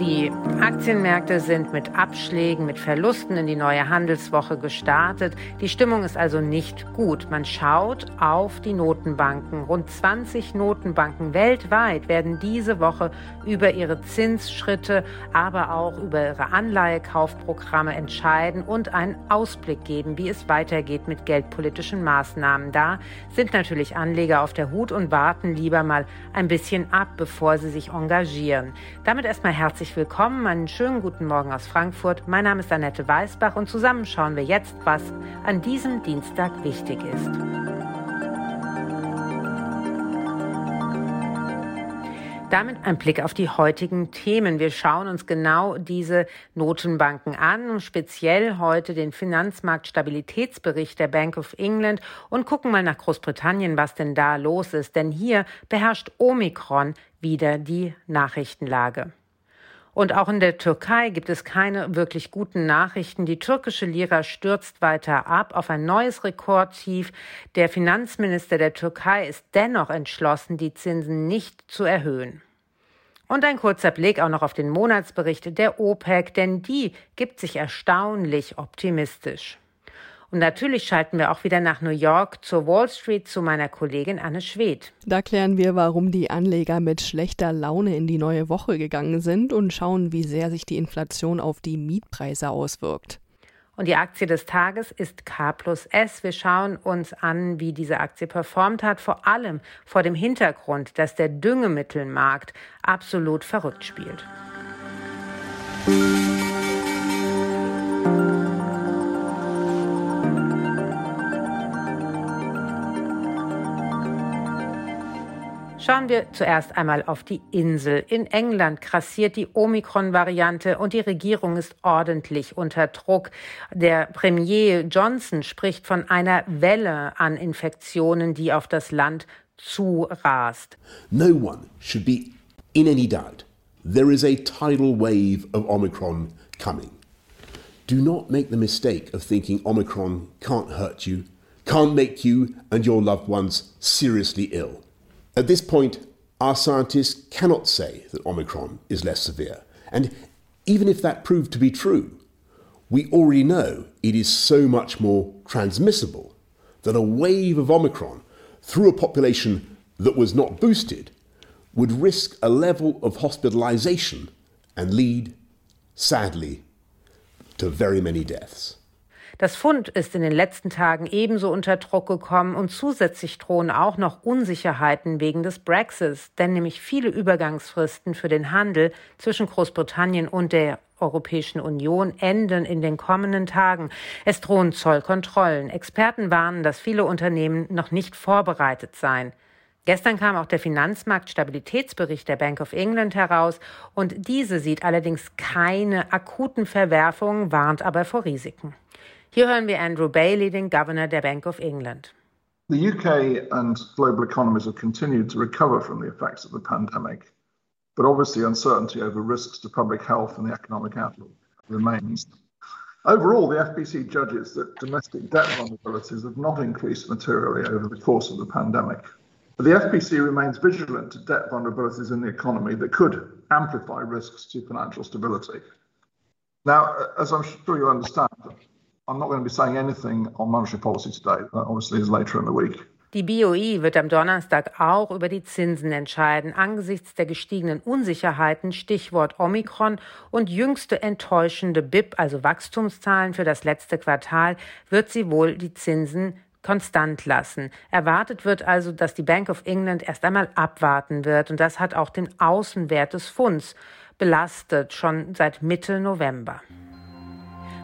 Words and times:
Die 0.00 0.30
Aktienmärkte 0.60 1.40
sind 1.40 1.72
mit 1.72 1.96
Abschlägen, 1.96 2.66
mit 2.66 2.78
Verlusten 2.78 3.38
in 3.38 3.46
die 3.46 3.56
neue 3.56 3.88
Handelswoche 3.88 4.58
gestartet. 4.58 5.34
Die 5.60 5.70
Stimmung 5.70 6.04
ist 6.04 6.18
also 6.18 6.40
nicht 6.40 6.92
gut. 6.92 7.28
Man 7.30 7.46
schaut 7.46 8.04
auf 8.20 8.60
die 8.60 8.74
Notenbanken. 8.74 9.62
Rund 9.62 9.88
20 9.88 10.54
Notenbanken 10.54 11.32
weltweit 11.32 12.08
werden 12.08 12.38
diese 12.40 12.78
Woche 12.78 13.10
über 13.46 13.72
ihre 13.72 14.02
Zinsschritte, 14.02 15.02
aber 15.32 15.72
auch 15.72 15.96
über 15.98 16.26
ihre 16.26 16.52
Anleihekaufprogramme 16.52 17.94
entscheiden 17.94 18.64
und 18.64 18.92
einen 18.92 19.16
Ausblick 19.30 19.84
geben, 19.84 20.18
wie 20.18 20.28
es 20.28 20.46
weitergeht 20.46 21.08
mit 21.08 21.24
geldpolitischen 21.24 22.04
Maßnahmen. 22.04 22.70
Da 22.70 22.98
sind 23.34 23.54
natürlich 23.54 23.96
Anleger 23.96 24.42
auf 24.42 24.52
der 24.52 24.70
Hut 24.70 24.92
und 24.92 25.10
warten 25.10 25.54
lieber 25.54 25.82
mal 25.82 26.04
ein 26.34 26.48
bisschen 26.48 26.92
ab, 26.92 27.08
bevor 27.16 27.56
sie 27.56 27.70
sich 27.70 27.90
engagieren. 27.90 28.74
Damit 29.04 29.24
erstmal 29.24 29.52
herzlich 29.52 29.85
herzlich 29.86 30.08
willkommen. 30.08 30.48
Einen 30.48 30.66
schönen 30.66 31.00
guten 31.00 31.26
Morgen 31.26 31.52
aus 31.52 31.68
Frankfurt. 31.68 32.26
Mein 32.26 32.42
Name 32.42 32.58
ist 32.58 32.72
Annette 32.72 33.06
Weißbach 33.06 33.54
und 33.54 33.68
zusammen 33.68 34.04
schauen 34.04 34.34
wir 34.34 34.42
jetzt, 34.42 34.74
was 34.82 35.00
an 35.44 35.62
diesem 35.62 36.02
Dienstag 36.02 36.64
wichtig 36.64 36.98
ist. 37.04 37.30
Damit 42.50 42.78
ein 42.82 42.98
Blick 42.98 43.22
auf 43.22 43.32
die 43.32 43.48
heutigen 43.48 44.10
Themen. 44.10 44.58
Wir 44.58 44.72
schauen 44.72 45.06
uns 45.06 45.24
genau 45.26 45.78
diese 45.78 46.26
Notenbanken 46.56 47.36
an, 47.36 47.80
speziell 47.80 48.58
heute 48.58 48.92
den 48.92 49.12
Finanzmarktstabilitätsbericht 49.12 50.98
der 50.98 51.08
Bank 51.08 51.36
of 51.36 51.54
England 51.58 52.00
und 52.28 52.44
gucken 52.44 52.72
mal 52.72 52.82
nach 52.82 52.98
Großbritannien, 52.98 53.76
was 53.76 53.94
denn 53.94 54.16
da 54.16 54.34
los 54.34 54.74
ist. 54.74 54.96
Denn 54.96 55.12
hier 55.12 55.44
beherrscht 55.68 56.10
Omikron 56.18 56.94
wieder 57.20 57.58
die 57.58 57.94
Nachrichtenlage. 58.08 59.12
Und 59.96 60.14
auch 60.14 60.28
in 60.28 60.40
der 60.40 60.58
Türkei 60.58 61.08
gibt 61.08 61.30
es 61.30 61.42
keine 61.42 61.94
wirklich 61.94 62.30
guten 62.30 62.66
Nachrichten. 62.66 63.24
Die 63.24 63.38
türkische 63.38 63.86
Lira 63.86 64.24
stürzt 64.24 64.82
weiter 64.82 65.26
ab 65.26 65.56
auf 65.56 65.70
ein 65.70 65.86
neues 65.86 66.22
Rekordtief. 66.22 67.12
Der 67.54 67.70
Finanzminister 67.70 68.58
der 68.58 68.74
Türkei 68.74 69.26
ist 69.26 69.42
dennoch 69.54 69.88
entschlossen, 69.88 70.58
die 70.58 70.74
Zinsen 70.74 71.28
nicht 71.28 71.64
zu 71.66 71.84
erhöhen. 71.84 72.42
Und 73.26 73.42
ein 73.46 73.56
kurzer 73.56 73.90
Blick 73.90 74.20
auch 74.20 74.28
noch 74.28 74.42
auf 74.42 74.52
den 74.52 74.68
Monatsbericht 74.68 75.56
der 75.56 75.80
OPEC, 75.80 76.34
denn 76.34 76.60
die 76.60 76.92
gibt 77.16 77.40
sich 77.40 77.56
erstaunlich 77.56 78.58
optimistisch. 78.58 79.56
Und 80.30 80.40
natürlich 80.40 80.84
schalten 80.84 81.18
wir 81.18 81.30
auch 81.30 81.44
wieder 81.44 81.60
nach 81.60 81.80
New 81.80 81.90
York 81.90 82.44
zur 82.44 82.66
Wall 82.66 82.88
Street 82.88 83.28
zu 83.28 83.42
meiner 83.42 83.68
Kollegin 83.68 84.18
Anne 84.18 84.40
Schwedt. 84.40 84.92
Da 85.04 85.22
klären 85.22 85.56
wir, 85.56 85.76
warum 85.76 86.10
die 86.10 86.30
Anleger 86.30 86.80
mit 86.80 87.00
schlechter 87.00 87.52
Laune 87.52 87.96
in 87.96 88.06
die 88.06 88.18
neue 88.18 88.48
Woche 88.48 88.76
gegangen 88.78 89.20
sind 89.20 89.52
und 89.52 89.72
schauen, 89.72 90.12
wie 90.12 90.24
sehr 90.24 90.50
sich 90.50 90.66
die 90.66 90.78
Inflation 90.78 91.38
auf 91.38 91.60
die 91.60 91.76
Mietpreise 91.76 92.50
auswirkt. 92.50 93.20
Und 93.76 93.88
die 93.88 93.94
Aktie 93.94 94.26
des 94.26 94.46
Tages 94.46 94.90
ist 94.90 95.26
K 95.26 95.52
plus 95.52 95.84
S. 95.86 96.24
Wir 96.24 96.32
schauen 96.32 96.76
uns 96.76 97.12
an, 97.12 97.60
wie 97.60 97.74
diese 97.74 98.00
Aktie 98.00 98.26
performt 98.26 98.82
hat, 98.82 99.02
vor 99.02 99.28
allem 99.28 99.60
vor 99.84 100.02
dem 100.02 100.14
Hintergrund, 100.14 100.98
dass 100.98 101.14
der 101.14 101.28
Düngemittelmarkt 101.28 102.54
absolut 102.82 103.44
verrückt 103.44 103.84
spielt. 103.84 104.24
Schauen 115.86 116.08
wir 116.08 116.32
zuerst 116.32 116.76
einmal 116.76 117.04
auf 117.04 117.22
die 117.22 117.40
Insel. 117.52 118.04
In 118.08 118.26
England 118.26 118.80
grassiert 118.80 119.36
die 119.36 119.46
Omikron-Variante 119.52 120.78
und 120.78 120.94
die 120.94 120.98
Regierung 120.98 121.56
ist 121.56 121.76
ordentlich 121.82 122.56
unter 122.56 122.88
Druck. 122.88 123.30
Der 123.72 124.06
Premier 124.06 124.80
Johnson 124.80 125.44
spricht 125.44 125.86
von 125.86 126.10
einer 126.10 126.42
Welle 126.48 127.12
an 127.20 127.36
Infektionen, 127.36 128.34
die 128.34 128.52
auf 128.52 128.66
das 128.66 128.90
Land 128.90 129.28
zurast. 129.58 130.76
No 131.12 131.26
one 131.26 131.68
should 131.78 132.04
be 132.04 132.32
in 132.72 132.88
any 132.88 133.06
doubt. 133.06 133.44
There 133.84 134.12
is 134.12 134.24
a 134.24 134.34
tidal 134.34 134.98
wave 134.98 135.46
of 135.52 135.68
Omicron 135.68 136.32
coming. 136.58 136.90
Do 137.86 138.02
not 138.02 138.28
make 138.28 138.50
the 138.50 138.56
mistake 138.56 139.14
of 139.14 139.22
thinking 139.22 139.60
Omicron 139.64 140.26
can't 140.40 140.68
hurt 140.68 141.06
you, 141.06 141.26
can't 141.64 141.94
make 141.94 142.24
you 142.24 142.56
and 142.72 142.84
your 142.84 143.00
loved 143.00 143.28
ones 143.28 143.72
seriously 143.78 144.48
ill. 144.50 144.82
At 145.36 145.46
this 145.46 145.60
point, 145.60 146.06
our 146.40 146.56
scientists 146.56 147.26
cannot 147.30 147.68
say 147.68 148.06
that 148.10 148.24
Omicron 148.24 148.78
is 148.88 149.04
less 149.04 149.20
severe. 149.20 149.62
And 149.92 150.14
even 150.64 150.88
if 150.88 151.02
that 151.02 151.24
proved 151.24 151.52
to 151.52 151.58
be 151.58 151.70
true, 151.70 152.18
we 152.88 153.10
already 153.10 153.44
know 153.44 153.86
it 154.02 154.14
is 154.14 154.28
so 154.28 154.66
much 154.66 154.98
more 155.00 155.34
transmissible 155.46 156.34
that 156.82 156.96
a 156.96 157.00
wave 157.00 157.58
of 157.58 157.70
Omicron 157.70 158.22
through 158.62 158.88
a 158.88 158.96
population 158.96 159.76
that 159.98 160.16
was 160.16 160.34
not 160.34 160.60
boosted 160.60 161.10
would 161.74 161.92
risk 161.92 162.38
a 162.42 162.48
level 162.48 162.98
of 163.02 163.16
hospitalization 163.16 164.30
and 164.76 164.94
lead, 164.94 165.34
sadly, 165.94 166.62
to 167.58 167.68
very 167.68 168.00
many 168.00 168.24
deaths. 168.24 168.76
Das 169.38 169.54
Fund 169.54 169.90
ist 169.90 170.14
in 170.14 170.22
den 170.22 170.32
letzten 170.32 170.70
Tagen 170.70 171.04
ebenso 171.04 171.52
unter 171.52 171.76
Druck 171.76 172.06
gekommen 172.06 172.54
und 172.54 172.70
zusätzlich 172.70 173.36
drohen 173.36 173.70
auch 173.70 173.98
noch 173.98 174.22
Unsicherheiten 174.22 175.20
wegen 175.20 175.42
des 175.42 175.58
Brexits, 175.58 176.34
denn 176.36 176.54
nämlich 176.54 176.80
viele 176.80 177.10
Übergangsfristen 177.10 178.14
für 178.14 178.28
den 178.28 178.50
Handel 178.50 178.92
zwischen 179.18 179.46
Großbritannien 179.46 180.26
und 180.26 180.54
der 180.54 180.78
Europäischen 181.00 181.60
Union 181.60 182.14
enden 182.18 182.64
in 182.64 182.80
den 182.80 182.96
kommenden 182.96 183.44
Tagen. 183.44 183.90
Es 184.24 184.40
drohen 184.40 184.72
Zollkontrollen. 184.72 185.68
Experten 185.68 186.30
warnen, 186.30 186.62
dass 186.62 186.80
viele 186.80 187.04
Unternehmen 187.04 187.66
noch 187.68 187.90
nicht 187.90 188.16
vorbereitet 188.16 188.96
seien. 188.96 189.34
Gestern 189.84 190.18
kam 190.18 190.34
auch 190.36 190.46
der 190.46 190.58
Finanzmarktstabilitätsbericht 190.58 192.26
der 192.26 192.36
Bank 192.36 192.60
of 192.60 192.72
England 192.72 193.14
heraus 193.14 193.60
und 193.94 194.26
diese 194.28 194.58
sieht 194.60 194.82
allerdings 194.82 195.36
keine 195.36 196.12
akuten 196.12 196.64
Verwerfungen, 196.64 197.52
warnt 197.52 197.82
aber 197.82 198.04
vor 198.06 198.24
Risiken. 198.24 198.74
Hier 199.30 199.48
hören 199.48 199.66
wir 199.66 199.80
Andrew 199.80 200.08
Bailey, 200.08 200.50
den 200.50 200.70
Governor 200.70 201.08
der 201.08 201.20
Bank 201.20 201.46
of 201.46 201.58
England. 201.58 202.12
The 202.68 202.88
UK 202.88 203.52
and 203.52 203.78
global 203.94 204.24
economies 204.24 204.64
have 204.64 204.74
continued 204.74 205.30
to 205.30 205.38
recover 205.38 205.80
from 205.80 206.00
the 206.00 206.08
effects 206.08 206.44
of 206.44 206.50
the 206.50 206.58
pandemic, 206.58 207.32
but 207.96 208.04
obviously 208.04 208.42
uncertainty 208.44 209.02
over 209.02 209.22
risks 209.22 209.60
to 209.60 209.68
public 209.68 210.02
health 210.02 210.36
and 210.38 210.48
the 210.48 210.52
economic 210.52 210.96
outlook 210.96 211.30
remains. 211.68 212.26
Overall, 213.04 213.46
the 213.46 213.56
FBC 213.56 214.10
judges 214.10 214.52
that 214.54 214.74
domestic 214.80 215.30
debt 215.30 215.46
vulnerabilities 215.58 216.24
have 216.24 216.36
not 216.36 216.58
increased 216.58 217.08
materially 217.08 217.68
over 217.68 217.88
the 217.88 218.00
course 218.00 218.30
of 218.32 218.38
the 218.38 218.46
pandemic. 218.46 219.04
But 219.56 219.64
the 219.64 219.70
FBC 219.70 220.22
remains 220.24 220.58
vigilant 220.58 221.12
to 221.12 221.18
debt 221.20 221.50
vulnerabilities 221.50 222.10
in 222.10 222.20
the 222.20 222.28
economy 222.28 222.74
that 222.74 222.90
could 222.90 223.42
amplify 223.52 224.00
risks 224.00 224.46
to 224.46 224.66
financial 224.66 225.04
stability. 225.04 225.60
Now, 226.64 226.96
as 227.16 227.32
I'm 227.32 227.44
sure 227.44 227.78
you 227.78 227.88
understand, 227.88 228.28
I'm 229.08 229.20
not 229.20 229.28
going 229.28 229.38
to 229.38 229.44
be 229.44 229.50
saying 229.50 229.76
anything 229.76 230.28
on 230.36 230.50
monetary 230.50 230.80
policy 230.80 231.12
today. 231.12 231.44
That 231.52 231.66
obviously 231.68 232.00
is 232.00 232.08
later 232.08 232.40
in 232.40 232.44
the 232.44 232.52
week. 232.52 232.84
Die 233.14 233.22
BOE 233.22 233.80
wird 233.82 233.96
am 233.96 234.08
Donnerstag 234.08 234.80
auch 234.80 235.12
über 235.12 235.28
die 235.28 235.44
Zinsen 235.44 235.92
entscheiden. 235.92 236.52
Angesichts 236.52 237.14
der 237.14 237.24
gestiegenen 237.24 237.80
Unsicherheiten, 237.80 238.72
Stichwort 238.72 239.38
Omikron 239.38 240.00
und 240.32 240.50
jüngste 240.50 241.02
enttäuschende 241.02 241.82
BIP, 241.82 242.16
also 242.18 242.42
Wachstumszahlen 242.42 243.32
für 243.32 243.44
das 243.44 243.62
letzte 243.62 243.96
Quartal, 243.96 244.56
wird 244.90 245.08
sie 245.08 245.30
wohl 245.30 245.56
die 245.56 245.72
Zinsen 245.72 246.34
konstant 246.64 247.24
lassen. 247.26 247.70
Erwartet 247.92 248.44
wird 248.44 248.66
also, 248.66 248.90
dass 248.90 249.14
die 249.14 249.22
Bank 249.22 249.48
of 249.48 249.62
England 249.66 250.02
erst 250.02 250.24
einmal 250.24 250.48
abwarten 250.56 251.24
wird. 251.24 251.52
Und 251.52 251.60
das 251.60 251.78
hat 251.78 251.94
auch 251.94 252.10
den 252.10 252.28
Außenwert 252.40 253.14
des 253.14 253.28
Funds 253.28 253.76
belastet, 254.18 254.92
schon 254.92 255.36
seit 255.36 255.62
Mitte 255.62 256.00
November. 256.00 256.60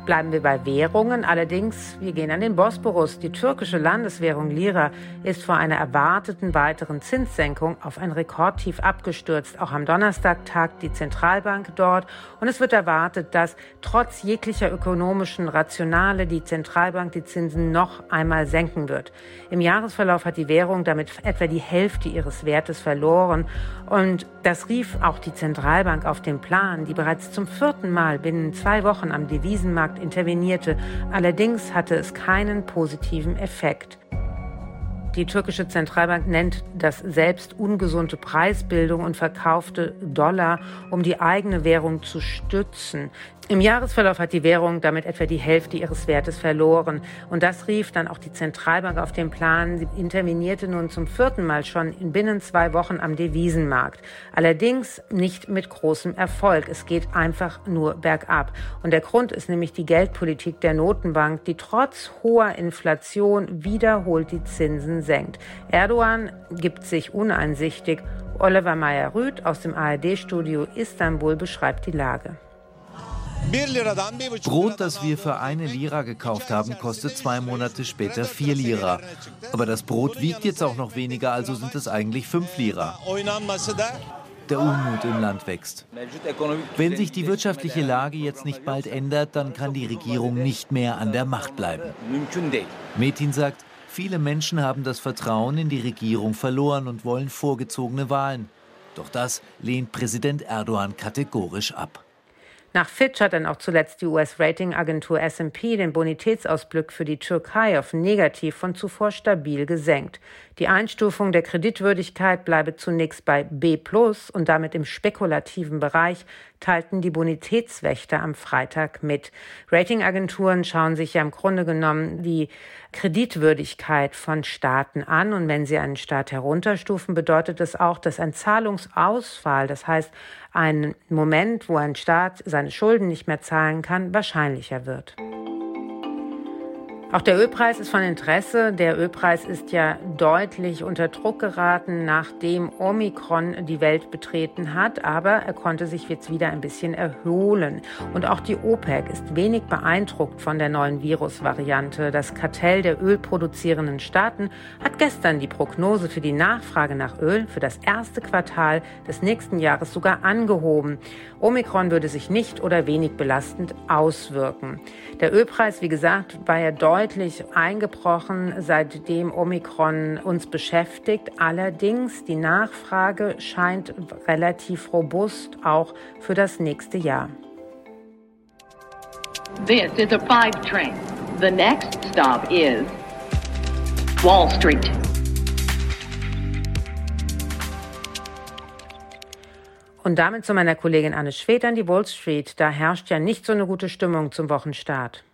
Bleiben 0.05 0.33
wir 0.33 0.43
bei 0.43 0.67
Währungen. 0.67 1.25
Allerdings, 1.25 1.97
wir 2.01 2.11
gehen 2.11 2.33
an 2.33 2.41
den 2.41 2.57
Bosporus. 2.57 3.21
Die 3.21 3.31
türkische 3.31 3.79
Landeswährung 3.79 4.51
Lira 4.51 4.91
ist 5.23 5.45
vor 5.45 5.55
einer 5.55 5.77
erwarteten 5.77 6.55
weiteren 6.55 7.01
Zinssenkung 7.01 7.77
auf 7.81 7.99
ein 7.99 8.11
Rekordtief 8.11 8.81
abgestürzt. 8.81 9.61
Auch 9.61 9.71
am 9.71 9.85
Donnerstag 9.85 10.45
tagt 10.45 10.83
die 10.83 10.93
Zentralbank 10.93 11.77
dort 11.77 12.09
und 12.41 12.49
es 12.49 12.59
wird 12.59 12.73
erwartet, 12.73 13.33
dass 13.37 13.55
trotz 13.81 14.25
jeglicher 14.25 14.73
ökonomischen 14.73 15.49
Rationale 15.49 16.27
die 16.27 16.43
Zentralbank 16.43 17.13
die 17.13 17.23
Zinsen 17.23 17.71
noch 17.71 18.03
einmal 18.11 18.47
senken 18.49 18.89
wird. 18.89 19.13
Im 19.51 19.61
Jahresverlauf 19.61 20.25
hat 20.25 20.37
die 20.37 20.49
Währung 20.49 20.83
damit 20.83 21.13
etwa 21.23 21.47
die 21.47 21.61
Hälfte 21.61 22.09
ihres 22.09 22.45
Wertes 22.45 22.81
verloren 22.81 23.47
und 23.87 24.27
das 24.43 24.69
rief 24.69 24.97
auch 25.01 25.21
die 25.21 25.33
Zentralbank 25.33 26.07
auf 26.07 26.21
den 26.21 26.41
Plan, 26.41 26.87
die 26.87 26.95
bereits 26.95 27.31
zum 27.31 27.47
vierten 27.47 27.93
Mal 27.93 28.19
binnen 28.19 28.53
zwei 28.53 28.83
Wochen 28.83 29.13
am 29.13 29.29
Devisenmarkt 29.29 29.92
Finanzmarkt 29.93 29.99
intervenierte. 29.99 30.77
Allerdings 31.11 31.75
hatte 31.75 31.95
es 31.97 32.15
keinen 32.15 32.65
positiven 32.67 33.37
Effekt. 33.37 33.99
Die 35.15 35.27
türkische 35.27 35.69
Zentralbank 35.69 36.27
nennt 36.27 36.65
das 36.75 36.99
selbst 37.01 37.59
ungesunde 37.59 38.17
Preisbildung 38.17 39.05
und 39.05 39.15
verkaufte 39.15 39.95
Dollar, 40.01 40.59
um 40.91 41.03
die 41.03 41.21
eigene 41.21 41.65
Währung 41.65 42.03
zu 42.03 42.21
stützen. 42.21 43.11
Im 43.53 43.61
Jahresverlauf 43.61 44.19
hat 44.19 44.33
die 44.33 44.45
Währung 44.45 44.81
damit 44.81 45.05
etwa 45.05 45.27
die 45.27 45.37
Hälfte 45.37 45.77
ihres 45.77 46.07
Wertes 46.07 46.39
verloren. 46.39 47.03
Und 47.29 47.43
das 47.43 47.69
rief 47.69 47.93
dann 47.93 48.09
auch 48.09 48.17
die 48.17 48.33
Zentralbank 48.33 48.97
auf 48.97 49.13
den 49.13 49.29
Plan. 49.29 49.77
Sie 49.77 49.87
intervenierte 49.95 50.69
nun 50.69 50.89
zum 50.89 51.07
vierten 51.07 51.45
Mal 51.45 51.63
schon 51.63 51.93
in 51.93 52.13
binnen 52.13 52.41
zwei 52.41 52.73
Wochen 52.73 52.99
am 52.99 53.15
Devisenmarkt. 53.15 54.01
Allerdings 54.35 55.03
nicht 55.11 55.51
mit 55.51 55.69
großem 55.69 56.17
Erfolg. 56.17 56.71
Es 56.71 56.87
geht 56.87 57.09
einfach 57.13 57.67
nur 57.67 57.93
bergab. 57.97 58.55
Und 58.83 58.91
der 58.91 59.03
Grund 59.03 59.33
ist 59.33 59.51
nämlich 59.51 59.75
die 59.75 59.85
Geldpolitik 59.85 60.63
der 60.63 60.73
Notenbank, 60.73 61.45
die 61.45 61.59
trotz 61.59 62.11
hoher 62.23 62.55
Inflation 62.57 63.63
wiederholt 63.63 64.33
die 64.33 64.43
Zinsen 64.45 65.03
senkt. 65.03 65.39
Erdogan 65.69 66.33
gibt 66.53 66.85
sich 66.85 67.13
uneinsichtig. 67.13 68.01
Oliver 68.39 68.77
Meyer-Rüth 68.77 69.45
aus 69.45 69.61
dem 69.61 69.75
ARD-Studio 69.75 70.67
Istanbul 70.75 71.37
beschreibt 71.37 71.85
die 71.85 71.91
Lage. 71.91 72.39
Brot, 74.45 74.81
das 74.81 75.03
wir 75.03 75.19
für 75.19 75.39
eine 75.39 75.67
Lira 75.67 76.03
gekauft 76.03 76.51
haben, 76.51 76.79
kostet 76.79 77.19
zwei 77.19 77.41
Monate 77.43 77.85
später 77.85 78.25
vier 78.25 78.55
Lira. 78.55 79.01
Aber 79.53 79.67
das 79.67 79.83
Brot 79.83 80.21
wiegt 80.21 80.45
jetzt 80.45 80.63
auch 80.63 80.77
noch 80.77 80.97
weniger, 80.97 81.33
also 81.33 81.55
sind 81.55 81.75
es 81.75 81.87
eigentlich 81.87 82.27
fünf 82.27 82.57
Lira. 82.57 82.99
Der 84.49 84.59
Unmut 84.59 85.05
im 85.05 85.21
Land 85.21 85.47
wächst. 85.47 85.87
Wenn 86.77 86.97
sich 86.97 87.13
die 87.13 87.27
wirtschaftliche 87.27 87.83
Lage 87.83 88.17
jetzt 88.17 88.47
nicht 88.47 88.65
bald 88.65 88.87
ändert, 88.87 89.37
dann 89.37 89.53
kann 89.53 89.75
die 89.75 89.87
Regierung 89.87 90.35
nicht 90.35 90.73
mehr 90.73 90.97
an 90.97 91.13
der 91.13 91.27
Macht 91.27 91.55
bleiben. 91.55 91.95
Metin 92.97 93.33
sagt, 93.35 93.65
viele 93.87 94.19
Menschen 94.19 94.63
haben 94.63 94.83
das 94.83 94.99
Vertrauen 94.99 95.59
in 95.59 95.69
die 95.69 95.81
Regierung 95.81 96.33
verloren 96.33 96.89
und 96.89 97.05
wollen 97.05 97.29
vorgezogene 97.29 98.09
Wahlen. 98.09 98.49
Doch 98.95 99.11
das 99.11 99.43
lehnt 99.61 99.93
Präsident 99.93 100.43
Erdogan 100.43 100.97
kategorisch 100.97 101.73
ab. 101.73 102.02
Nach 102.75 102.89
Fitch 102.89 103.21
hat 103.21 103.35
dann 103.35 103.45
auch 103.45 103.57
zuletzt 103.57 104.01
die 104.01 104.07
US-Ratingagentur 104.07 105.21
S&P 105.21 105.77
den 105.77 105.93
Bonitätsausblick 105.93 106.91
für 106.91 107.05
die 107.05 107.19
Türkei 107.19 107.79
auf 107.79 107.93
negativ 107.93 108.55
von 108.55 108.75
zuvor 108.75 109.11
stabil 109.11 109.67
gesenkt. 109.67 110.21
Die 110.59 110.69
Einstufung 110.69 111.33
der 111.33 111.43
Kreditwürdigkeit 111.43 112.47
bleibe 112.47 112.75
zunächst 112.77 113.27
bei 113.27 113.45
B+ 113.45 113.79
und 114.33 114.49
damit 114.49 114.75
im 114.75 114.87
spekulativen 114.87 115.81
Bereich, 115.81 116.25
teilten 116.63 117.03
die 117.03 117.11
Bonitätswächter 117.11 118.23
am 118.23 118.35
Freitag 118.35 119.03
mit. 119.03 119.33
Ratingagenturen 119.71 120.65
schauen 120.65 120.97
sich 120.97 121.15
ja 121.15 121.23
im 121.23 121.31
Grunde 121.31 121.67
genommen 121.67 122.23
die 122.23 122.49
Kreditwürdigkeit 122.93 124.15
von 124.17 124.45
Staaten 124.45 125.03
an 125.03 125.33
und 125.33 125.49
wenn 125.49 125.67
sie 125.67 125.79
einen 125.79 125.97
Staat 125.97 126.33
herunterstufen, 126.33 127.15
bedeutet 127.15 127.61
das 127.61 127.79
auch, 127.79 127.99
dass 127.99 128.21
ein 128.21 128.33
Zahlungsausfall, 128.33 129.67
das 129.67 129.87
heißt 129.87 130.11
ein 130.53 130.95
Moment, 131.09 131.69
wo 131.69 131.77
ein 131.77 131.95
Staat 131.95 132.43
seine 132.47 132.71
Schulden 132.71 133.09
nicht 133.09 133.27
mehr 133.27 133.41
zahlen 133.41 133.83
kann, 133.83 134.15
wahrscheinlicher 134.15 134.87
wird. 134.87 135.17
Auch 137.13 137.21
der 137.21 137.37
Ölpreis 137.37 137.79
ist 137.79 137.91
von 137.91 138.01
Interesse. 138.01 138.73
Der 138.73 138.99
Ölpreis 138.99 139.45
ist 139.45 139.71
ja 139.71 139.99
deutlich 140.17 140.83
unter 140.83 141.09
Druck 141.09 141.41
geraten, 141.41 142.07
nachdem 142.07 142.73
Omikron 142.79 143.67
die 143.67 143.83
Welt 143.83 144.11
betreten 144.11 144.73
hat. 144.73 145.05
Aber 145.05 145.31
er 145.33 145.53
konnte 145.53 145.87
sich 145.87 146.09
jetzt 146.09 146.31
wieder 146.31 146.49
ein 146.49 146.63
bisschen 146.63 146.95
erholen. 146.95 147.83
Und 148.15 148.25
auch 148.25 148.41
die 148.41 148.57
OPEC 148.57 149.11
ist 149.11 149.37
wenig 149.37 149.65
beeindruckt 149.65 150.41
von 150.41 150.59
der 150.59 150.71
neuen 150.71 151.03
Virusvariante. 151.03 152.13
Das 152.13 152.33
Kartell 152.33 152.81
der 152.81 153.03
ölproduzierenden 153.03 154.01
Staaten 154.01 154.49
hat 154.83 154.99
gestern 154.99 155.39
die 155.39 155.49
Prognose 155.49 156.09
für 156.09 156.23
die 156.23 156.33
Nachfrage 156.33 156.95
nach 156.95 157.21
Öl 157.21 157.47
für 157.47 157.61
das 157.61 157.79
erste 157.85 158.23
Quartal 158.23 158.81
des 159.07 159.21
nächsten 159.21 159.59
Jahres 159.59 159.93
sogar 159.93 160.25
angehoben. 160.25 160.97
Omikron 161.41 161.91
würde 161.91 162.09
sich 162.09 162.31
nicht 162.31 162.63
oder 162.63 162.87
wenig 162.87 163.19
belastend 163.19 163.75
auswirken. 163.87 164.81
Der 165.21 165.35
Ölpreis, 165.35 165.83
wie 165.83 165.91
gesagt, 165.91 166.39
war 166.47 166.59
ja 166.59 166.71
deutlich 166.71 167.02
eingebrochen, 167.55 168.55
seitdem 168.59 169.33
Omikron 169.33 170.19
uns 170.19 170.47
beschäftigt. 170.47 171.31
Allerdings, 171.39 172.25
die 172.25 172.37
Nachfrage 172.37 173.35
scheint 173.39 173.95
relativ 174.29 174.93
robust 174.93 175.59
auch 175.65 175.95
für 176.21 176.35
das 176.35 176.61
nächste 176.61 176.99
Jahr. 176.99 177.29
This 179.67 179.93
is 179.97 180.13
a 180.13 180.19
five 180.19 180.55
train. 180.63 180.95
The 181.41 181.51
next 181.51 181.99
stop 182.13 182.51
is 182.51 182.85
Wall 184.23 184.49
Street. 184.51 184.91
Und 190.05 190.19
damit 190.19 190.45
zu 190.45 190.55
meiner 190.55 190.75
Kollegin 190.75 191.15
Anne 191.15 191.33
Schwed 191.33 191.65
an 191.65 191.75
die 191.75 191.87
Wall 191.87 192.07
Street. 192.07 192.59
Da 192.59 192.71
herrscht 192.71 193.11
ja 193.11 193.19
nicht 193.19 193.47
so 193.47 193.53
eine 193.53 193.67
gute 193.67 193.89
Stimmung 193.89 194.33
zum 194.33 194.51
Wochenstart. 194.51 195.25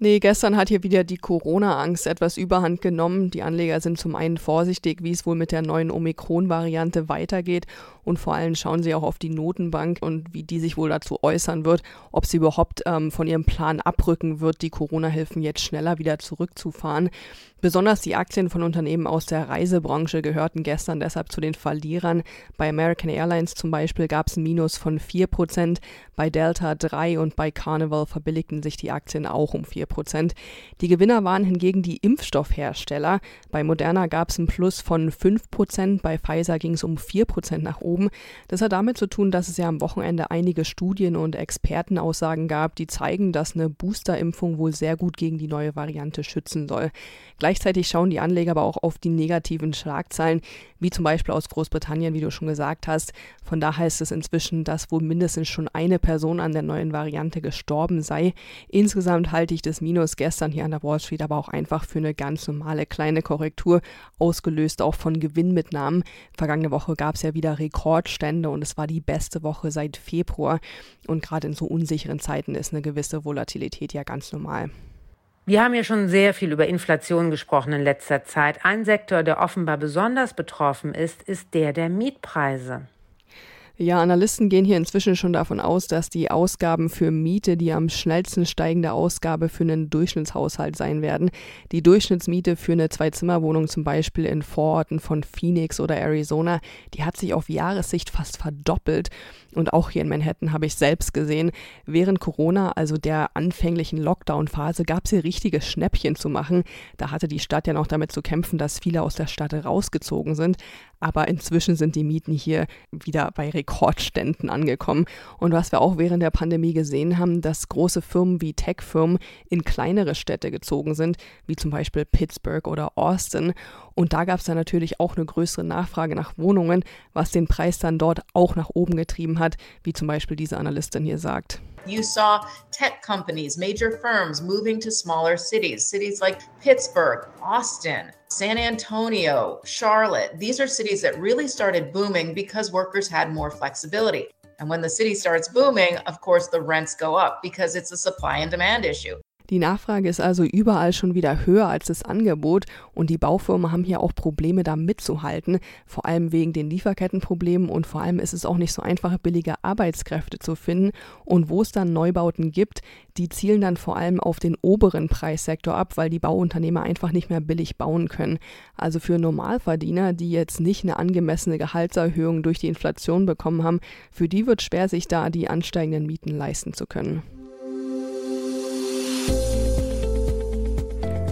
Nee, 0.00 0.20
gestern 0.20 0.56
hat 0.56 0.68
hier 0.68 0.84
wieder 0.84 1.02
die 1.02 1.16
Corona-Angst 1.16 2.06
etwas 2.06 2.36
überhand 2.36 2.80
genommen. 2.80 3.32
Die 3.32 3.42
Anleger 3.42 3.80
sind 3.80 3.98
zum 3.98 4.14
einen 4.14 4.36
vorsichtig, 4.36 5.02
wie 5.02 5.10
es 5.10 5.26
wohl 5.26 5.34
mit 5.34 5.50
der 5.50 5.62
neuen 5.62 5.90
Omikron-Variante 5.90 7.08
weitergeht. 7.08 7.66
Und 8.04 8.20
vor 8.20 8.34
allem 8.34 8.54
schauen 8.54 8.84
sie 8.84 8.94
auch 8.94 9.02
auf 9.02 9.18
die 9.18 9.28
Notenbank 9.28 9.98
und 10.00 10.32
wie 10.32 10.44
die 10.44 10.60
sich 10.60 10.76
wohl 10.76 10.88
dazu 10.88 11.18
äußern 11.20 11.64
wird, 11.64 11.82
ob 12.12 12.26
sie 12.26 12.36
überhaupt 12.36 12.82
ähm, 12.86 13.10
von 13.10 13.26
ihrem 13.26 13.44
Plan 13.44 13.80
abrücken 13.80 14.38
wird, 14.38 14.62
die 14.62 14.70
Corona-Hilfen 14.70 15.42
jetzt 15.42 15.62
schneller 15.62 15.98
wieder 15.98 16.20
zurückzufahren. 16.20 17.10
Besonders 17.60 18.00
die 18.02 18.14
Aktien 18.14 18.50
von 18.50 18.62
Unternehmen 18.62 19.08
aus 19.08 19.26
der 19.26 19.48
Reisebranche 19.48 20.22
gehörten 20.22 20.62
gestern 20.62 21.00
deshalb 21.00 21.32
zu 21.32 21.40
den 21.40 21.54
Verlierern. 21.54 22.22
Bei 22.56 22.68
American 22.68 23.10
Airlines 23.10 23.56
zum 23.56 23.72
Beispiel 23.72 24.06
gab 24.06 24.28
es 24.28 24.36
ein 24.36 24.44
Minus 24.44 24.76
von 24.76 25.00
4%, 25.00 25.78
bei 26.18 26.30
Delta 26.30 26.74
3 26.74 27.20
und 27.20 27.36
bei 27.36 27.52
Carnival 27.52 28.06
verbilligten 28.06 28.60
sich 28.62 28.76
die 28.76 28.90
Aktien 28.90 29.24
auch 29.24 29.54
um 29.54 29.62
4%. 29.62 30.32
Die 30.80 30.88
Gewinner 30.88 31.22
waren 31.22 31.44
hingegen 31.44 31.82
die 31.82 31.98
Impfstoffhersteller. 31.98 33.20
Bei 33.50 33.62
Moderna 33.62 34.08
gab 34.08 34.30
es 34.30 34.38
ein 34.38 34.46
Plus 34.46 34.80
von 34.80 35.10
5%, 35.10 36.00
bei 36.02 36.18
Pfizer 36.18 36.58
ging 36.58 36.74
es 36.74 36.82
um 36.82 36.96
4% 36.96 37.58
nach 37.58 37.80
oben. 37.80 38.10
Das 38.48 38.62
hat 38.62 38.72
damit 38.72 38.98
zu 38.98 39.06
tun, 39.06 39.30
dass 39.30 39.48
es 39.48 39.56
ja 39.56 39.68
am 39.68 39.80
Wochenende 39.80 40.32
einige 40.32 40.64
Studien 40.64 41.14
und 41.14 41.36
Expertenaussagen 41.36 42.48
gab, 42.48 42.74
die 42.74 42.88
zeigen, 42.88 43.32
dass 43.32 43.54
eine 43.54 43.68
Boosterimpfung 43.68 44.58
wohl 44.58 44.72
sehr 44.72 44.96
gut 44.96 45.16
gegen 45.16 45.38
die 45.38 45.48
neue 45.48 45.76
Variante 45.76 46.24
schützen 46.24 46.68
soll. 46.68 46.90
Gleichzeitig 47.48 47.88
schauen 47.88 48.10
die 48.10 48.20
Anleger 48.20 48.50
aber 48.50 48.64
auch 48.64 48.76
auf 48.82 48.98
die 48.98 49.08
negativen 49.08 49.72
Schlagzeilen, 49.72 50.42
wie 50.80 50.90
zum 50.90 51.02
Beispiel 51.02 51.32
aus 51.32 51.48
Großbritannien, 51.48 52.12
wie 52.12 52.20
du 52.20 52.30
schon 52.30 52.46
gesagt 52.46 52.86
hast. 52.86 53.14
Von 53.42 53.58
da 53.58 53.74
heißt 53.74 54.02
es 54.02 54.10
inzwischen, 54.10 54.64
dass 54.64 54.92
wohl 54.92 55.00
mindestens 55.00 55.48
schon 55.48 55.66
eine 55.68 55.98
Person 55.98 56.40
an 56.40 56.52
der 56.52 56.60
neuen 56.60 56.92
Variante 56.92 57.40
gestorben 57.40 58.02
sei. 58.02 58.34
Insgesamt 58.68 59.32
halte 59.32 59.54
ich 59.54 59.62
das 59.62 59.80
Minus 59.80 60.16
gestern 60.16 60.52
hier 60.52 60.66
an 60.66 60.72
der 60.72 60.82
Wall 60.82 61.00
Street 61.00 61.22
aber 61.22 61.38
auch 61.38 61.48
einfach 61.48 61.86
für 61.86 62.00
eine 62.00 62.12
ganz 62.12 62.46
normale 62.46 62.84
kleine 62.84 63.22
Korrektur, 63.22 63.80
ausgelöst 64.18 64.82
auch 64.82 64.94
von 64.94 65.18
Gewinnmitnahmen. 65.18 66.04
Vergangene 66.36 66.70
Woche 66.70 66.96
gab 66.96 67.14
es 67.14 67.22
ja 67.22 67.32
wieder 67.32 67.58
Rekordstände 67.58 68.50
und 68.50 68.60
es 68.60 68.76
war 68.76 68.86
die 68.86 69.00
beste 69.00 69.42
Woche 69.42 69.70
seit 69.70 69.96
Februar. 69.96 70.60
Und 71.06 71.22
gerade 71.22 71.46
in 71.46 71.54
so 71.54 71.64
unsicheren 71.64 72.18
Zeiten 72.18 72.54
ist 72.54 72.74
eine 72.74 72.82
gewisse 72.82 73.24
Volatilität 73.24 73.94
ja 73.94 74.02
ganz 74.02 74.32
normal. 74.32 74.68
Wir 75.48 75.64
haben 75.64 75.72
ja 75.72 75.82
schon 75.82 76.08
sehr 76.08 76.34
viel 76.34 76.52
über 76.52 76.66
Inflation 76.66 77.30
gesprochen 77.30 77.72
in 77.72 77.82
letzter 77.82 78.22
Zeit. 78.22 78.66
Ein 78.66 78.84
Sektor, 78.84 79.22
der 79.22 79.40
offenbar 79.40 79.78
besonders 79.78 80.34
betroffen 80.34 80.92
ist, 80.92 81.22
ist 81.22 81.54
der 81.54 81.72
der 81.72 81.88
Mietpreise. 81.88 82.82
Ja, 83.80 84.02
Analysten 84.02 84.48
gehen 84.48 84.64
hier 84.64 84.76
inzwischen 84.76 85.16
schon 85.16 85.32
davon 85.32 85.60
aus, 85.60 85.86
dass 85.86 86.10
die 86.10 86.32
Ausgaben 86.32 86.90
für 86.90 87.12
Miete 87.12 87.56
die 87.56 87.72
am 87.72 87.88
schnellsten 87.88 88.44
steigende 88.44 88.92
Ausgabe 88.92 89.48
für 89.48 89.62
einen 89.62 89.88
Durchschnittshaushalt 89.88 90.76
sein 90.76 91.00
werden. 91.00 91.30
Die 91.70 91.80
Durchschnittsmiete 91.82 92.56
für 92.56 92.72
eine 92.72 92.88
Zwei-Zimmer-Wohnung 92.88 93.68
zum 93.68 93.84
Beispiel 93.84 94.26
in 94.26 94.42
Vororten 94.42 94.98
von 94.98 95.22
Phoenix 95.22 95.78
oder 95.78 95.96
Arizona, 95.96 96.60
die 96.92 97.04
hat 97.04 97.16
sich 97.16 97.32
auf 97.32 97.48
Jahressicht 97.48 98.10
fast 98.10 98.36
verdoppelt. 98.36 99.10
Und 99.58 99.72
auch 99.72 99.90
hier 99.90 100.02
in 100.02 100.08
Manhattan 100.08 100.52
habe 100.52 100.66
ich 100.66 100.76
selbst 100.76 101.12
gesehen, 101.12 101.50
während 101.84 102.20
Corona, 102.20 102.70
also 102.76 102.96
der 102.96 103.30
anfänglichen 103.34 103.98
Lockdown-Phase, 103.98 104.84
gab 104.84 105.06
es 105.06 105.10
hier 105.10 105.24
richtige 105.24 105.60
Schnäppchen 105.60 106.14
zu 106.14 106.28
machen. 106.28 106.62
Da 106.96 107.10
hatte 107.10 107.26
die 107.26 107.40
Stadt 107.40 107.66
ja 107.66 107.72
noch 107.72 107.88
damit 107.88 108.12
zu 108.12 108.22
kämpfen, 108.22 108.56
dass 108.56 108.78
viele 108.78 109.02
aus 109.02 109.16
der 109.16 109.26
Stadt 109.26 109.52
rausgezogen 109.52 110.36
sind. 110.36 110.58
Aber 111.00 111.26
inzwischen 111.26 111.74
sind 111.74 111.96
die 111.96 112.04
Mieten 112.04 112.32
hier 112.32 112.66
wieder 112.92 113.32
bei 113.34 113.50
Rekordständen 113.50 114.48
angekommen. 114.48 115.06
Und 115.38 115.52
was 115.52 115.72
wir 115.72 115.80
auch 115.80 115.98
während 115.98 116.22
der 116.22 116.30
Pandemie 116.30 116.72
gesehen 116.72 117.18
haben, 117.18 117.40
dass 117.40 117.68
große 117.68 118.02
Firmen 118.02 118.40
wie 118.40 118.54
Tech-Firmen 118.54 119.18
in 119.48 119.64
kleinere 119.64 120.14
Städte 120.14 120.52
gezogen 120.52 120.94
sind, 120.94 121.16
wie 121.46 121.56
zum 121.56 121.72
Beispiel 121.72 122.04
Pittsburgh 122.04 122.68
oder 122.68 122.96
Austin. 122.96 123.54
Und 123.94 124.12
da 124.12 124.24
gab 124.24 124.38
es 124.38 124.46
dann 124.46 124.56
natürlich 124.56 125.00
auch 125.00 125.16
eine 125.16 125.26
größere 125.26 125.64
Nachfrage 125.64 126.14
nach 126.14 126.36
Wohnungen, 126.36 126.84
was 127.12 127.32
den 127.32 127.48
Preis 127.48 127.80
dann 127.80 127.98
dort 127.98 128.20
auch 128.34 128.54
nach 128.54 128.70
oben 128.70 128.96
getrieben 128.96 129.40
hat 129.40 129.47
hat, 129.48 129.56
wie 129.82 129.92
zum 129.92 130.06
Beispiel 130.08 130.36
diese 130.36 130.56
Analystin 130.56 131.04
hier 131.04 131.18
sagt. 131.18 131.60
You 131.86 132.02
saw 132.02 132.44
tech 132.70 133.00
companies, 133.02 133.56
major 133.56 133.98
firms 134.02 134.42
moving 134.42 134.78
to 134.80 134.90
smaller 134.90 135.36
cities, 135.36 135.88
cities 135.88 136.20
like 136.20 136.40
Pittsburgh, 136.60 137.28
Austin, 137.40 138.12
San 138.28 138.58
Antonio, 138.58 139.60
Charlotte. 139.64 140.38
These 140.38 140.60
are 140.60 140.68
cities 140.68 141.00
that 141.02 141.18
really 141.18 141.48
started 141.48 141.92
booming 141.92 142.34
because 142.34 142.72
workers 142.72 143.08
had 143.08 143.32
more 143.32 143.50
flexibility. 143.50 144.26
And 144.58 144.68
when 144.68 144.82
the 144.82 144.90
city 144.90 145.14
starts 145.14 145.48
booming, 145.48 145.96
of 146.06 146.20
course, 146.20 146.48
the 146.48 146.60
rents 146.60 146.94
go 146.94 147.14
up 147.14 147.40
because 147.42 147.74
it's 147.76 147.92
a 147.92 147.96
supply 147.96 148.38
and 148.38 148.50
demand 148.50 148.84
issue. 148.84 149.16
Die 149.50 149.58
Nachfrage 149.58 150.10
ist 150.10 150.20
also 150.20 150.44
überall 150.44 150.92
schon 150.92 151.14
wieder 151.14 151.46
höher 151.46 151.68
als 151.68 151.86
das 151.86 152.02
Angebot 152.02 152.66
und 152.92 153.08
die 153.08 153.16
Baufirmen 153.16 153.72
haben 153.72 153.82
hier 153.82 154.00
auch 154.00 154.14
Probleme, 154.14 154.62
da 154.62 154.76
mitzuhalten, 154.76 155.58
vor 155.86 156.04
allem 156.04 156.32
wegen 156.32 156.52
den 156.52 156.68
Lieferkettenproblemen 156.68 157.70
und 157.70 157.86
vor 157.86 158.02
allem 158.02 158.18
ist 158.18 158.34
es 158.34 158.44
auch 158.44 158.58
nicht 158.58 158.74
so 158.74 158.82
einfach, 158.82 159.16
billige 159.16 159.54
Arbeitskräfte 159.62 160.38
zu 160.38 160.54
finden. 160.54 160.90
Und 161.24 161.48
wo 161.48 161.62
es 161.62 161.72
dann 161.72 161.94
Neubauten 161.94 162.50
gibt, 162.50 162.82
die 163.16 163.30
zielen 163.30 163.62
dann 163.62 163.78
vor 163.78 163.96
allem 163.96 164.20
auf 164.20 164.38
den 164.38 164.54
oberen 164.60 165.08
Preissektor 165.08 165.74
ab, 165.74 165.96
weil 165.96 166.10
die 166.10 166.18
Bauunternehmer 166.18 166.82
einfach 166.82 167.12
nicht 167.12 167.30
mehr 167.30 167.40
billig 167.40 167.78
bauen 167.78 168.08
können. 168.08 168.38
Also 168.76 169.00
für 169.00 169.18
Normalverdiener, 169.18 170.12
die 170.12 170.30
jetzt 170.30 170.60
nicht 170.60 170.84
eine 170.84 170.98
angemessene 170.98 171.56
Gehaltserhöhung 171.56 172.42
durch 172.42 172.58
die 172.58 172.68
Inflation 172.68 173.24
bekommen 173.24 173.64
haben, 173.64 173.80
für 174.10 174.28
die 174.28 174.46
wird 174.46 174.60
schwer, 174.60 174.90
sich 174.90 175.08
da 175.08 175.30
die 175.30 175.48
ansteigenden 175.48 176.04
Mieten 176.04 176.36
leisten 176.36 176.74
zu 176.74 176.86
können. 176.86 177.22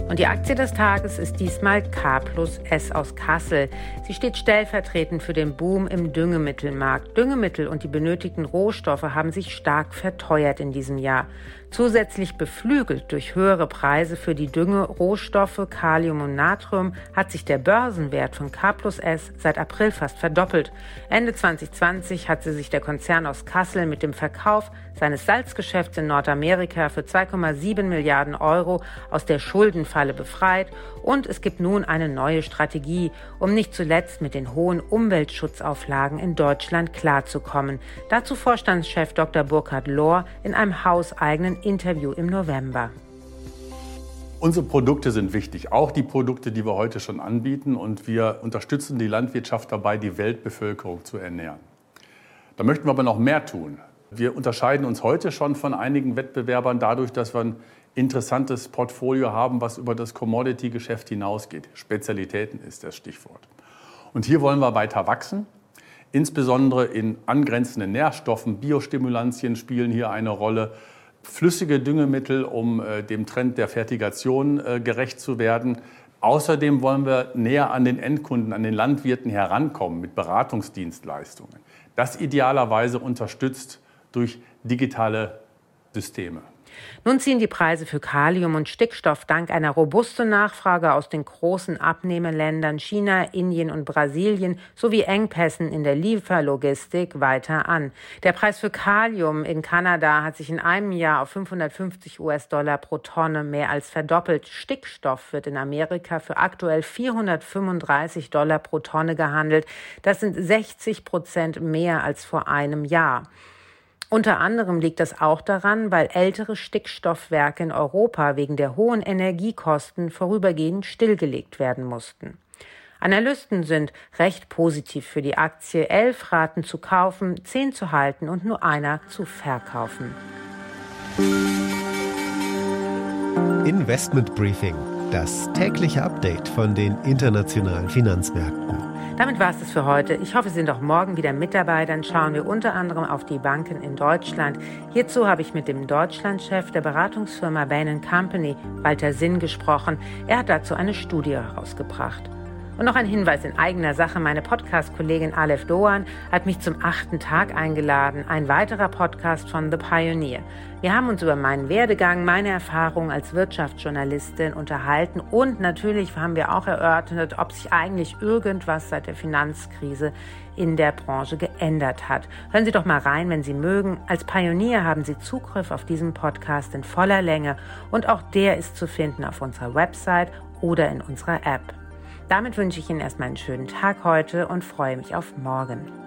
Und 0.09 0.19
die 0.19 0.27
Aktie 0.27 0.55
des 0.55 0.73
Tages 0.73 1.19
ist 1.19 1.41
diesmal 1.41 1.83
K 1.83 2.21
plus 2.21 2.59
S 2.69 2.93
aus 2.93 3.15
Kassel. 3.15 3.69
Sie 4.05 4.13
steht 4.13 4.37
stellvertretend 4.37 5.21
für 5.21 5.33
den 5.33 5.57
Boom 5.57 5.85
im 5.85 6.13
Düngemittelmarkt. 6.13 7.17
Düngemittel 7.17 7.67
und 7.67 7.83
die 7.83 7.89
benötigten 7.89 8.45
Rohstoffe 8.45 9.03
haben 9.03 9.33
sich 9.33 9.53
stark 9.53 9.93
verteuert 9.93 10.61
in 10.61 10.71
diesem 10.71 10.97
Jahr. 10.97 11.27
Zusätzlich 11.69 12.35
beflügelt 12.35 13.11
durch 13.11 13.35
höhere 13.35 13.67
Preise 13.67 14.15
für 14.15 14.33
die 14.33 14.47
Dünge, 14.47 14.83
Rohstoffe, 14.83 15.67
Kalium 15.69 16.21
und 16.21 16.33
Natrium 16.33 16.93
hat 17.13 17.29
sich 17.29 17.43
der 17.43 17.57
Börsenwert 17.57 18.37
von 18.37 18.53
K 18.53 18.71
plus 18.71 18.99
S 18.99 19.33
seit 19.37 19.57
April 19.57 19.91
fast 19.91 20.17
verdoppelt. 20.17 20.71
Ende 21.09 21.35
2020 21.35 22.29
hatte 22.29 22.53
sich 22.53 22.69
der 22.69 22.79
Konzern 22.79 23.25
aus 23.25 23.43
Kassel 23.43 23.85
mit 23.85 24.01
dem 24.01 24.13
Verkauf 24.13 24.71
seines 24.97 25.25
Salzgeschäfts 25.25 25.97
in 25.97 26.07
Nordamerika 26.07 26.87
für 26.87 27.01
2,7 27.01 27.83
Milliarden 27.83 28.35
Euro 28.35 28.81
aus 29.11 29.25
der 29.25 29.39
Schuldenfalle 29.97 30.13
befreit 30.13 30.67
und 31.03 31.25
es 31.25 31.41
gibt 31.41 31.59
nun 31.59 31.83
eine 31.83 32.09
neue 32.09 32.43
Strategie, 32.43 33.11
um 33.39 33.53
nicht 33.53 33.73
zuletzt 33.73 34.21
mit 34.21 34.33
den 34.33 34.53
hohen 34.53 34.79
Umweltschutzauflagen 34.79 36.19
in 36.19 36.35
Deutschland 36.35 36.93
klarzukommen. 36.93 37.79
Dazu 38.09 38.35
Vorstandschef 38.35 39.13
Dr. 39.13 39.43
Burkhard 39.43 39.87
Lohr 39.87 40.25
in 40.43 40.53
einem 40.53 40.83
hauseigenen 40.83 41.61
Interview 41.63 42.11
im 42.11 42.27
November. 42.27 42.91
Unsere 44.39 44.67
Produkte 44.67 45.11
sind 45.11 45.33
wichtig, 45.33 45.71
auch 45.71 45.91
die 45.91 46.03
Produkte, 46.03 46.51
die 46.51 46.63
wir 46.63 46.75
heute 46.75 46.99
schon 46.99 47.19
anbieten. 47.19 47.75
Und 47.75 48.07
wir 48.07 48.41
unterstützen 48.43 48.99
die 48.99 49.07
Landwirtschaft 49.07 49.71
dabei, 49.71 49.97
die 49.97 50.19
Weltbevölkerung 50.19 51.03
zu 51.05 51.17
ernähren. 51.17 51.59
Da 52.55 52.63
möchten 52.63 52.85
wir 52.85 52.91
aber 52.91 53.01
noch 53.01 53.17
mehr 53.17 53.47
tun. 53.47 53.79
Wir 54.11 54.37
unterscheiden 54.37 54.85
uns 54.85 55.01
heute 55.01 55.31
schon 55.31 55.55
von 55.55 55.73
einigen 55.73 56.15
Wettbewerbern 56.15 56.79
dadurch, 56.79 57.11
dass 57.11 57.33
wir 57.33 57.55
interessantes 57.97 58.67
Portfolio 58.67 59.31
haben, 59.31 59.59
was 59.59 59.79
über 59.79 59.95
das 59.95 60.13
Commodity-Geschäft 60.13 61.09
hinausgeht. 61.09 61.67
Spezialitäten 61.73 62.59
ist 62.59 62.83
das 62.83 62.95
Stichwort. 62.95 63.47
Und 64.13 64.25
hier 64.25 64.39
wollen 64.39 64.59
wir 64.59 64.75
weiter 64.75 65.07
wachsen. 65.07 65.47
Insbesondere 66.11 66.85
in 66.85 67.17
angrenzenden 67.25 67.91
Nährstoffen, 67.91 68.57
Biostimulantien 68.57 69.55
spielen 69.55 69.91
hier 69.91 70.11
eine 70.11 70.29
Rolle. 70.29 70.73
Flüssige 71.23 71.79
Düngemittel, 71.79 72.43
um 72.43 72.79
äh, 72.79 73.03
dem 73.03 73.25
Trend 73.25 73.57
der 73.57 73.67
Fertigation 73.67 74.59
äh, 74.59 74.79
gerecht 74.79 75.19
zu 75.19 75.39
werden. 75.39 75.79
Außerdem 76.21 76.81
wollen 76.81 77.05
wir 77.05 77.31
näher 77.33 77.71
an 77.71 77.83
den 77.83 77.99
Endkunden, 77.99 78.53
an 78.53 78.63
den 78.63 78.73
Landwirten 78.73 79.29
herankommen 79.29 79.99
mit 79.99 80.15
Beratungsdienstleistungen. 80.15 81.59
Das 81.95 82.21
idealerweise 82.21 82.99
unterstützt 82.99 83.81
durch 84.11 84.39
digitale 84.63 85.39
Systeme. 85.93 86.41
Nun 87.05 87.19
ziehen 87.19 87.39
die 87.39 87.47
Preise 87.47 87.85
für 87.85 87.99
Kalium 87.99 88.55
und 88.55 88.69
Stickstoff 88.69 89.25
dank 89.25 89.49
einer 89.49 89.71
robusten 89.71 90.29
Nachfrage 90.29 90.93
aus 90.93 91.09
den 91.09 91.25
großen 91.25 91.79
Abnehmerländern 91.79 92.79
China, 92.79 93.23
Indien 93.33 93.71
und 93.71 93.85
Brasilien 93.85 94.59
sowie 94.75 95.01
Engpässen 95.01 95.71
in 95.71 95.83
der 95.83 95.95
Lieferlogistik 95.95 97.19
weiter 97.19 97.69
an. 97.69 97.91
Der 98.23 98.33
Preis 98.33 98.59
für 98.59 98.69
Kalium 98.69 99.43
in 99.43 99.61
Kanada 99.61 100.23
hat 100.23 100.37
sich 100.37 100.49
in 100.49 100.59
einem 100.59 100.91
Jahr 100.91 101.21
auf 101.21 101.29
550 101.29 102.19
US-Dollar 102.19 102.77
pro 102.77 102.97
Tonne 102.97 103.43
mehr 103.43 103.69
als 103.69 103.89
verdoppelt. 103.89 104.47
Stickstoff 104.47 105.33
wird 105.33 105.47
in 105.47 105.57
Amerika 105.57 106.19
für 106.19 106.37
aktuell 106.37 106.83
435 106.83 108.29
Dollar 108.29 108.59
pro 108.59 108.79
Tonne 108.79 109.15
gehandelt. 109.15 109.65
Das 110.01 110.19
sind 110.19 110.35
60 110.35 111.05
Prozent 111.05 111.61
mehr 111.61 112.03
als 112.03 112.25
vor 112.25 112.47
einem 112.47 112.85
Jahr. 112.85 113.23
Unter 114.09 114.39
anderem 114.39 114.79
liegt 114.79 115.01
das 115.01 115.19
auch 115.19 115.41
daran, 115.41 115.91
weil 115.91 116.07
ältere 116.13 116.55
Stickstoffwerke 116.55 117.63
in 117.63 117.73
Europa 117.73 118.37
wegen 118.37 118.55
der 118.55 118.77
hohen 118.77 119.01
Energiekosten 119.01 120.11
vorübergehend 120.11 120.85
stillgelegt 120.85 121.59
werden 121.59 121.83
mussten. 121.83 122.37
Analysten 122.99 123.63
sind 123.63 123.91
recht 124.17 124.49
positiv 124.49 125.05
für 125.05 125.21
die 125.21 125.37
Aktie. 125.37 125.87
Elf 125.89 126.31
raten 126.31 126.63
zu 126.63 126.77
kaufen, 126.77 127.43
zehn 127.43 127.73
zu 127.73 127.91
halten 127.91 128.29
und 128.29 128.45
nur 128.45 128.63
einer 128.63 129.01
zu 129.09 129.25
verkaufen. 129.25 130.15
Investment 133.65 134.33
Briefing, 134.35 134.75
das 135.11 135.51
tägliche 135.53 136.01
Update 136.01 136.47
von 136.47 136.73
den 136.73 136.97
internationalen 137.03 137.89
Finanzmärkten. 137.89 138.86
Damit 139.17 139.39
war 139.39 139.49
es 139.49 139.59
das 139.59 139.71
für 139.71 139.83
heute. 139.83 140.13
Ich 140.13 140.35
hoffe, 140.35 140.49
Sie 140.49 140.55
sind 140.55 140.69
auch 140.69 140.79
morgen 140.79 141.17
wieder 141.17 141.33
mit 141.33 141.55
dabei. 141.55 141.87
Dann 141.87 142.03
schauen 142.03 142.35
wir 142.35 142.45
unter 142.45 142.75
anderem 142.75 143.03
auf 143.03 143.25
die 143.25 143.39
Banken 143.39 143.81
in 143.81 143.95
Deutschland. 143.95 144.59
Hierzu 144.93 145.27
habe 145.27 145.41
ich 145.41 145.55
mit 145.55 145.67
dem 145.67 145.87
Deutschlandchef 145.87 146.69
der 146.69 146.81
Beratungsfirma 146.81 147.65
Bain 147.65 147.99
Company, 148.01 148.55
Walter 148.83 149.13
Sinn, 149.13 149.39
gesprochen. 149.39 149.97
Er 150.27 150.37
hat 150.37 150.49
dazu 150.49 150.75
eine 150.75 150.93
Studie 150.93 151.31
herausgebracht. 151.31 152.29
Und 152.77 152.85
noch 152.85 152.95
ein 152.95 153.07
Hinweis 153.07 153.43
in 153.43 153.57
eigener 153.57 153.95
Sache. 153.95 154.19
Meine 154.19 154.43
Podcast-Kollegin 154.43 155.33
Aleph 155.33 155.65
Doan 155.65 156.05
hat 156.31 156.45
mich 156.45 156.59
zum 156.59 156.75
achten 156.83 157.19
Tag 157.19 157.55
eingeladen. 157.55 158.23
Ein 158.27 158.47
weiterer 158.47 158.87
Podcast 158.87 159.49
von 159.49 159.71
The 159.71 159.77
Pioneer. 159.77 160.41
Wir 160.81 160.93
haben 160.93 161.09
uns 161.09 161.23
über 161.23 161.35
meinen 161.35 161.69
Werdegang, 161.69 162.23
meine 162.23 162.49
Erfahrungen 162.49 163.09
als 163.09 163.33
Wirtschaftsjournalistin 163.33 164.53
unterhalten 164.53 165.21
und 165.21 165.59
natürlich 165.59 166.15
haben 166.15 166.35
wir 166.35 166.53
auch 166.53 166.67
erörtert, 166.67 167.39
ob 167.39 167.51
sich 167.51 167.73
eigentlich 167.73 168.15
irgendwas 168.21 168.89
seit 168.89 169.07
der 169.07 169.15
Finanzkrise 169.15 170.13
in 170.55 170.77
der 170.77 170.91
Branche 170.91 171.37
geändert 171.37 172.07
hat. 172.07 172.29
Hören 172.51 172.65
Sie 172.65 172.71
doch 172.71 172.85
mal 172.85 172.99
rein, 172.99 173.27
wenn 173.29 173.41
Sie 173.41 173.55
mögen. 173.55 173.97
Als 174.05 174.23
Pionier 174.23 174.83
haben 174.83 175.03
Sie 175.03 175.17
Zugriff 175.17 175.71
auf 175.71 175.83
diesen 175.83 176.13
Podcast 176.13 176.75
in 176.75 176.83
voller 176.83 177.23
Länge 177.23 177.57
und 177.89 178.07
auch 178.07 178.21
der 178.21 178.57
ist 178.57 178.77
zu 178.77 178.85
finden 178.85 179.25
auf 179.25 179.41
unserer 179.41 179.73
Website 179.73 180.31
oder 180.61 180.89
in 180.89 181.01
unserer 181.01 181.43
App. 181.43 181.73
Damit 182.29 182.57
wünsche 182.57 182.79
ich 182.79 182.89
Ihnen 182.89 182.99
erstmal 182.99 183.27
einen 183.27 183.37
schönen 183.37 183.67
Tag 183.67 184.03
heute 184.03 184.47
und 184.47 184.63
freue 184.63 184.97
mich 184.97 185.15
auf 185.15 185.37
morgen. 185.37 186.06